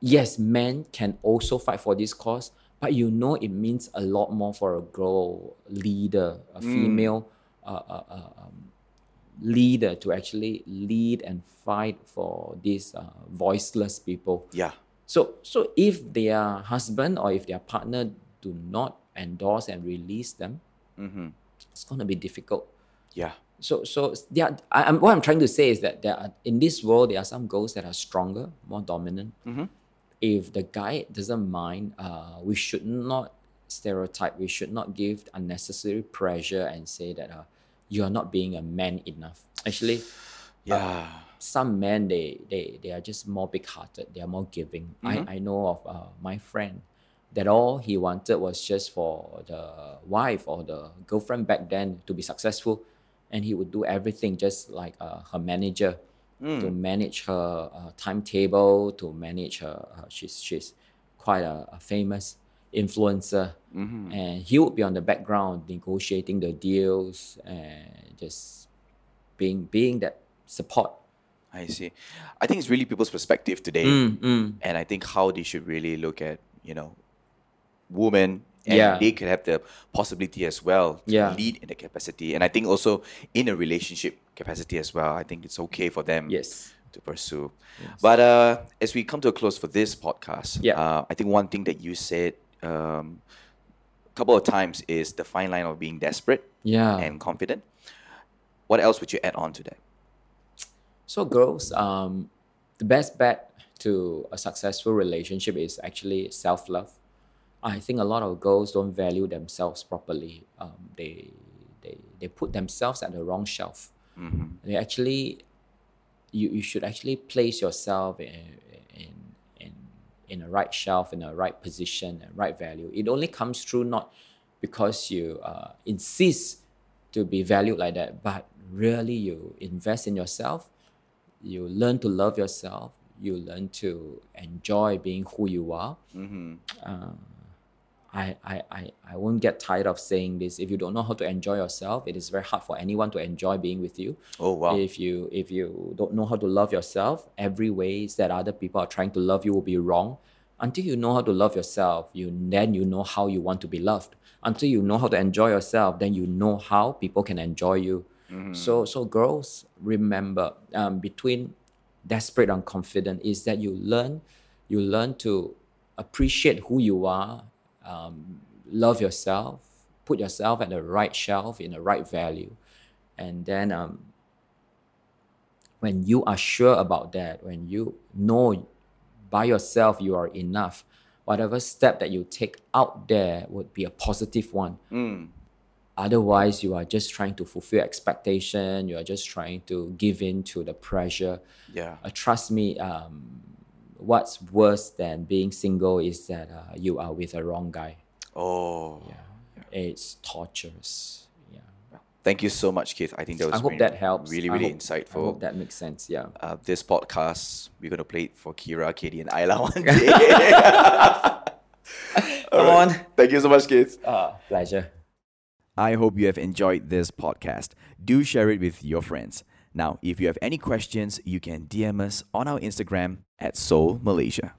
yes 0.00 0.38
men 0.38 0.84
can 0.92 1.18
also 1.22 1.58
fight 1.58 1.80
for 1.80 1.94
this 1.94 2.14
cause 2.14 2.50
but 2.80 2.94
you 2.94 3.10
know 3.10 3.34
it 3.36 3.48
means 3.50 3.90
a 3.94 4.00
lot 4.00 4.32
more 4.32 4.54
for 4.54 4.76
a 4.76 4.80
girl 4.82 5.56
leader 5.68 6.38
a 6.54 6.60
Mm. 6.60 6.72
female 6.72 7.28
uh, 7.66 7.82
uh, 7.88 8.02
uh, 8.10 8.30
um, 8.42 8.67
leader 9.40 9.94
to 9.94 10.12
actually 10.12 10.62
lead 10.66 11.22
and 11.22 11.42
fight 11.64 11.98
for 12.04 12.56
these 12.62 12.94
uh, 12.94 13.04
voiceless 13.30 13.98
people 13.98 14.46
Yeah. 14.52 14.72
so 15.06 15.34
so 15.42 15.70
if 15.76 16.12
their 16.12 16.42
husband 16.66 17.18
or 17.18 17.32
if 17.32 17.46
their 17.46 17.58
partner 17.60 18.10
do 18.40 18.54
not 18.70 18.96
endorse 19.16 19.68
and 19.68 19.84
release 19.84 20.32
them 20.32 20.60
Mm-hmm. 20.98 21.28
it's 21.70 21.84
going 21.84 22.00
to 22.00 22.04
be 22.04 22.16
difficult 22.16 22.66
Yeah. 23.14 23.32
so 23.60 23.84
so 23.84 24.14
there 24.30 24.56
I, 24.72 24.84
I'm, 24.84 24.98
what 25.00 25.12
I'm 25.14 25.20
trying 25.22 25.38
to 25.40 25.48
say 25.48 25.70
is 25.70 25.80
that 25.80 26.02
there 26.02 26.16
are 26.18 26.32
in 26.44 26.58
this 26.58 26.82
world 26.82 27.10
there 27.10 27.20
are 27.20 27.24
some 27.24 27.46
girls 27.46 27.74
that 27.74 27.84
are 27.84 27.92
stronger, 27.94 28.50
more 28.68 28.80
dominant, 28.82 29.32
Mhm. 29.46 29.68
if 30.20 30.52
the 30.52 30.62
guy 30.64 31.06
doesn't 31.12 31.46
mind, 31.50 31.94
uh, 31.98 32.38
we 32.42 32.54
should 32.56 32.84
not 32.84 33.32
stereotype. 33.68 34.34
We 34.40 34.48
should 34.48 34.72
not 34.72 34.94
give 34.94 35.28
unnecessary 35.34 36.02
pressure 36.02 36.66
and 36.66 36.88
say 36.88 37.12
that 37.14 37.30
uh, 37.30 37.44
you 37.88 38.04
are 38.04 38.10
not 38.10 38.30
being 38.32 38.56
a 38.56 38.62
man 38.62 39.00
enough. 39.06 39.42
Actually, 39.66 40.02
Yeah. 40.64 41.08
some 41.38 41.78
men 41.78 42.08
they 42.08 42.40
they, 42.50 42.78
they 42.82 42.90
are 42.92 43.00
just 43.00 43.26
more 43.28 43.48
big 43.48 43.64
hearted 43.66 44.06
they 44.14 44.20
are 44.20 44.26
more 44.26 44.46
giving 44.50 44.94
Mhm. 45.02 45.24
I, 45.28 45.34
I 45.34 45.38
know 45.38 45.68
of 45.68 45.80
uh, 45.86 46.08
my 46.20 46.36
friend 46.38 46.82
that 47.32 47.46
all 47.46 47.78
he 47.78 47.96
wanted 47.96 48.38
was 48.38 48.60
just 48.60 48.92
for 48.92 49.42
the 49.46 49.98
wife 50.06 50.44
or 50.48 50.64
the 50.64 50.90
girlfriend 51.06 51.46
back 51.46 51.68
then 51.70 52.02
to 52.06 52.14
be 52.14 52.22
successful 52.22 52.82
and 53.30 53.44
he 53.44 53.54
would 53.54 53.70
do 53.70 53.84
everything 53.84 54.36
just 54.36 54.70
like 54.70 54.94
uh, 55.00 55.20
her 55.32 55.38
manager 55.38 55.96
to 56.60 56.70
manage 56.70 57.26
her 57.26 57.70
uh, 57.72 57.90
timetable 57.96 58.90
to 58.92 59.12
manage 59.12 59.58
her 59.60 59.86
uh, 59.96 60.02
she's 60.08 60.40
she's 60.42 60.74
quite 61.18 61.42
a, 61.42 61.68
a 61.72 61.78
famous 61.78 62.36
influencer 62.74 63.54
Mhm. 63.74 64.12
and 64.12 64.42
he 64.42 64.58
would 64.58 64.74
be 64.74 64.82
on 64.82 64.94
the 64.94 65.00
background 65.00 65.62
negotiating 65.68 66.40
the 66.40 66.52
deals 66.52 67.38
and 67.44 68.16
just 68.18 68.68
being 69.36 69.64
being 69.70 70.00
that 70.00 70.18
support 70.46 70.92
I 71.52 71.66
see. 71.66 71.92
I 72.40 72.46
think 72.46 72.58
it's 72.60 72.68
really 72.68 72.84
people's 72.84 73.08
perspective 73.10 73.62
today, 73.62 73.86
Mm, 73.86 74.18
mm. 74.20 74.52
and 74.60 74.76
I 74.76 74.84
think 74.84 75.02
how 75.04 75.30
they 75.30 75.42
should 75.42 75.66
really 75.66 75.96
look 75.96 76.20
at 76.20 76.38
you 76.62 76.74
know, 76.74 76.92
women, 77.88 78.44
and 78.66 78.76
Yeah. 78.76 78.98
they 78.98 79.12
could 79.12 79.28
have 79.28 79.44
the 79.44 79.62
possibility 79.92 80.44
as 80.44 80.62
well 80.62 81.00
to 81.06 81.12
Yeah. 81.12 81.34
lead 81.34 81.56
in 81.62 81.68
the 81.68 81.74
capacity, 81.74 82.34
and 82.34 82.44
I 82.44 82.48
think 82.48 82.66
also 82.66 83.02
in 83.32 83.48
a 83.48 83.56
relationship 83.56 84.18
capacity 84.36 84.76
as 84.78 84.92
well. 84.92 85.14
I 85.16 85.22
think 85.24 85.44
it's 85.46 85.58
okay 85.58 85.88
for 85.88 86.02
them 86.02 86.28
Yes. 86.28 86.74
to 86.92 87.00
pursue. 87.00 87.50
But 88.02 88.20
uh, 88.20 88.60
as 88.80 88.94
we 88.94 89.02
come 89.04 89.20
to 89.22 89.28
a 89.28 89.32
close 89.32 89.56
for 89.56 89.66
this 89.68 89.94
podcast, 89.96 90.58
Yeah. 90.62 90.76
uh, 90.78 91.06
I 91.08 91.14
think 91.14 91.30
one 91.30 91.48
thing 91.48 91.64
that 91.64 91.80
you 91.80 91.94
said 91.94 92.34
um, 92.62 93.20
a 94.06 94.14
couple 94.14 94.36
of 94.36 94.44
times 94.44 94.82
is 94.88 95.12
the 95.12 95.24
fine 95.24 95.50
line 95.50 95.66
of 95.66 95.78
being 95.78 95.98
desperate 95.98 96.44
Yeah. 96.62 96.96
and 96.98 97.20
confident. 97.20 97.62
What 98.66 98.80
else 98.80 99.00
would 99.00 99.12
you 99.12 99.20
add 99.24 99.34
on 99.34 99.52
to 99.54 99.62
that? 99.64 99.78
So 101.06 101.24
girls, 101.24 101.72
um, 101.72 102.28
the 102.78 102.84
best 102.84 103.16
bet 103.16 103.50
to 103.78 104.26
a 104.32 104.36
successful 104.38 104.92
relationship 104.92 105.56
is 105.56 105.80
actually 105.82 106.30
self-love. 106.30 106.92
I 107.62 107.80
think 107.80 107.98
a 107.98 108.04
lot 108.04 108.22
of 108.22 108.38
girls 108.40 108.72
don't 108.72 108.92
value 108.92 109.26
themselves 109.26 109.82
properly. 109.82 110.44
Um, 110.58 110.90
they, 110.96 111.30
they, 111.82 111.96
they 112.20 112.28
put 112.28 112.52
themselves 112.52 113.02
at 113.02 113.12
the 113.12 113.24
wrong 113.24 113.44
shelf. 113.44 113.90
They 114.64 114.74
actually, 114.74 115.44
you, 116.32 116.48
you 116.50 116.62
should 116.62 116.82
actually 116.82 117.16
place 117.16 117.62
yourself 117.62 118.18
in, 118.18 118.58
in 120.28 120.42
a 120.42 120.48
right 120.48 120.72
shelf, 120.72 121.12
in 121.12 121.22
a 121.22 121.34
right 121.34 121.60
position, 121.62 122.22
and 122.22 122.36
right 122.36 122.58
value. 122.58 122.90
It 122.94 123.08
only 123.08 123.26
comes 123.28 123.64
through 123.64 123.84
not 123.84 124.12
because 124.60 125.10
you 125.10 125.38
uh, 125.42 125.72
insist 125.86 126.60
to 127.12 127.24
be 127.24 127.42
valued 127.42 127.78
like 127.78 127.94
that, 127.94 128.22
but 128.22 128.46
really 128.70 129.14
you 129.14 129.54
invest 129.60 130.06
in 130.06 130.16
yourself, 130.16 130.68
you 131.42 131.66
learn 131.68 131.98
to 132.00 132.08
love 132.08 132.36
yourself, 132.36 132.92
you 133.20 133.36
learn 133.36 133.68
to 133.70 134.20
enjoy 134.34 134.98
being 134.98 135.24
who 135.36 135.48
you 135.48 135.72
are. 135.72 135.96
Uh, 136.84 137.10
I, 138.12 138.36
I, 138.42 138.62
I, 138.70 138.92
I 139.12 139.16
won't 139.16 139.40
get 139.42 139.60
tired 139.60 139.86
of 139.86 140.00
saying 140.00 140.38
this. 140.38 140.58
If 140.58 140.70
you 140.70 140.76
don't 140.76 140.94
know 140.94 141.02
how 141.02 141.12
to 141.14 141.26
enjoy 141.26 141.56
yourself, 141.56 142.04
it 142.06 142.16
is 142.16 142.30
very 142.30 142.44
hard 142.44 142.62
for 142.62 142.78
anyone 142.78 143.10
to 143.12 143.18
enjoy 143.18 143.58
being 143.58 143.82
with 143.82 143.98
you. 143.98 144.16
Oh 144.40 144.52
wow! 144.54 144.76
If 144.76 144.98
you 144.98 145.28
if 145.30 145.50
you 145.50 145.94
don't 145.96 146.14
know 146.14 146.24
how 146.24 146.36
to 146.36 146.46
love 146.46 146.72
yourself, 146.72 147.28
every 147.36 147.70
ways 147.70 148.16
that 148.16 148.30
other 148.30 148.52
people 148.52 148.80
are 148.80 148.86
trying 148.86 149.10
to 149.12 149.20
love 149.20 149.44
you 149.44 149.52
will 149.52 149.62
be 149.62 149.76
wrong. 149.76 150.16
Until 150.60 150.84
you 150.84 150.96
know 150.96 151.14
how 151.14 151.20
to 151.20 151.32
love 151.32 151.54
yourself, 151.54 152.08
you 152.12 152.32
then 152.32 152.74
you 152.74 152.84
know 152.84 153.02
how 153.02 153.26
you 153.28 153.40
want 153.40 153.60
to 153.60 153.68
be 153.68 153.78
loved. 153.78 154.16
Until 154.42 154.68
you 154.68 154.82
know 154.82 154.98
how 154.98 155.08
to 155.08 155.18
enjoy 155.18 155.50
yourself, 155.50 155.98
then 155.98 156.14
you 156.14 156.26
know 156.26 156.56
how 156.56 156.92
people 156.92 157.22
can 157.22 157.38
enjoy 157.38 157.74
you. 157.74 158.04
So 158.52 158.84
so 158.84 159.04
girls, 159.04 159.66
remember 159.80 160.52
um, 160.74 160.98
between 161.00 161.54
desperate 162.06 162.50
and 162.50 162.64
confident 162.64 163.22
is 163.22 163.44
that 163.44 163.58
you 163.58 163.70
learn 163.72 164.20
you 164.68 164.80
learn 164.80 165.14
to 165.16 165.54
appreciate 165.96 166.60
who 166.68 166.78
you 166.78 167.06
are, 167.06 167.44
um, 167.88 168.40
love 168.70 169.00
yourself, 169.00 169.60
put 170.04 170.20
yourself 170.20 170.60
at 170.60 170.70
the 170.70 170.82
right 170.82 171.14
shelf 171.14 171.60
in 171.60 171.72
the 171.72 171.80
right 171.80 172.08
value, 172.08 172.54
and 173.16 173.44
then 173.46 173.72
um, 173.72 174.04
when 175.80 176.04
you 176.04 176.24
are 176.24 176.36
sure 176.36 176.74
about 176.74 177.12
that, 177.12 177.42
when 177.44 177.68
you 177.68 177.94
know 178.14 178.66
by 179.30 179.44
yourself 179.44 179.98
you 180.00 180.14
are 180.14 180.28
enough, 180.28 180.84
whatever 181.24 181.60
step 181.60 182.00
that 182.00 182.10
you 182.10 182.24
take 182.28 182.56
out 182.74 183.08
there 183.08 183.46
would 183.48 183.72
be 183.72 183.84
a 183.84 183.90
positive 183.90 184.52
one. 184.52 184.78
Mm. 184.90 185.28
Otherwise, 185.96 186.62
you 186.62 186.74
are 186.74 186.84
just 186.84 187.10
trying 187.10 187.34
to 187.34 187.44
fulfill 187.44 187.80
expectation. 187.80 188.88
You 188.88 188.98
are 188.98 189.02
just 189.02 189.26
trying 189.26 189.62
to 189.62 189.92
give 189.98 190.22
in 190.22 190.44
to 190.44 190.62
the 190.62 190.72
pressure. 190.72 191.40
Yeah. 191.72 191.96
Uh, 192.04 192.10
trust 192.14 192.52
me, 192.52 192.78
um, 192.78 193.42
what's 193.98 194.40
worse 194.42 194.90
than 194.90 195.24
being 195.24 195.52
single 195.52 195.98
is 195.98 196.26
that 196.28 196.50
uh, 196.50 196.74
you 196.76 196.98
are 196.98 197.12
with 197.12 197.34
a 197.34 197.44
wrong 197.44 197.70
guy. 197.70 197.96
Oh. 198.34 199.02
Yeah. 199.08 199.14
It's 199.72 200.14
torturous. 200.22 201.26
Yeah. 201.52 201.60
Thank 202.24 202.42
you 202.42 202.48
so 202.48 202.72
much, 202.72 202.94
Keith. 202.96 203.12
I 203.18 203.24
think 203.24 203.38
that 203.38 203.46
was 203.46 203.54
I 203.54 203.58
hope 203.58 203.70
really, 203.72 203.78
that 203.80 203.94
helps. 203.96 204.30
really, 204.30 204.48
I 204.48 204.52
really 204.54 204.70
hope- 204.70 204.78
insightful. 204.78 205.16
I 205.16 205.24
hope 205.24 205.40
that 205.40 205.56
makes 205.56 205.74
sense. 205.74 206.08
Yeah. 206.08 206.26
uh, 206.40 206.56
this 206.64 206.82
podcast, 206.82 207.68
we're 207.80 207.90
gonna 207.90 208.04
play 208.04 208.24
it 208.24 208.36
for 208.36 208.54
Kira, 208.54 208.94
Katie, 208.94 209.20
and 209.20 209.28
Ayla 209.30 209.60
one 209.74 209.82
day. 209.84 211.44
Come 212.52 212.66
on. 212.66 212.88
Thank 213.16 213.32
you 213.32 213.40
so 213.40 213.48
much, 213.48 213.66
Keith. 213.68 213.98
Uh, 214.04 214.32
pleasure. 214.48 214.90
I 215.76 215.94
hope 215.94 216.18
you 216.18 216.26
have 216.26 216.38
enjoyed 216.38 216.88
this 216.90 217.10
podcast. 217.10 217.70
Do 218.04 218.24
share 218.24 218.50
it 218.50 218.60
with 218.60 218.82
your 218.84 219.02
friends. 219.02 219.44
Now, 219.74 219.98
if 220.02 220.20
you 220.20 220.26
have 220.26 220.38
any 220.42 220.58
questions, 220.58 221.20
you 221.24 221.40
can 221.40 221.66
DM 221.66 222.00
us 222.00 222.24
on 222.32 222.48
our 222.48 222.58
Instagram 222.60 223.18
at 223.38 223.56
Soul 223.56 224.00
Malaysia. 224.02 224.54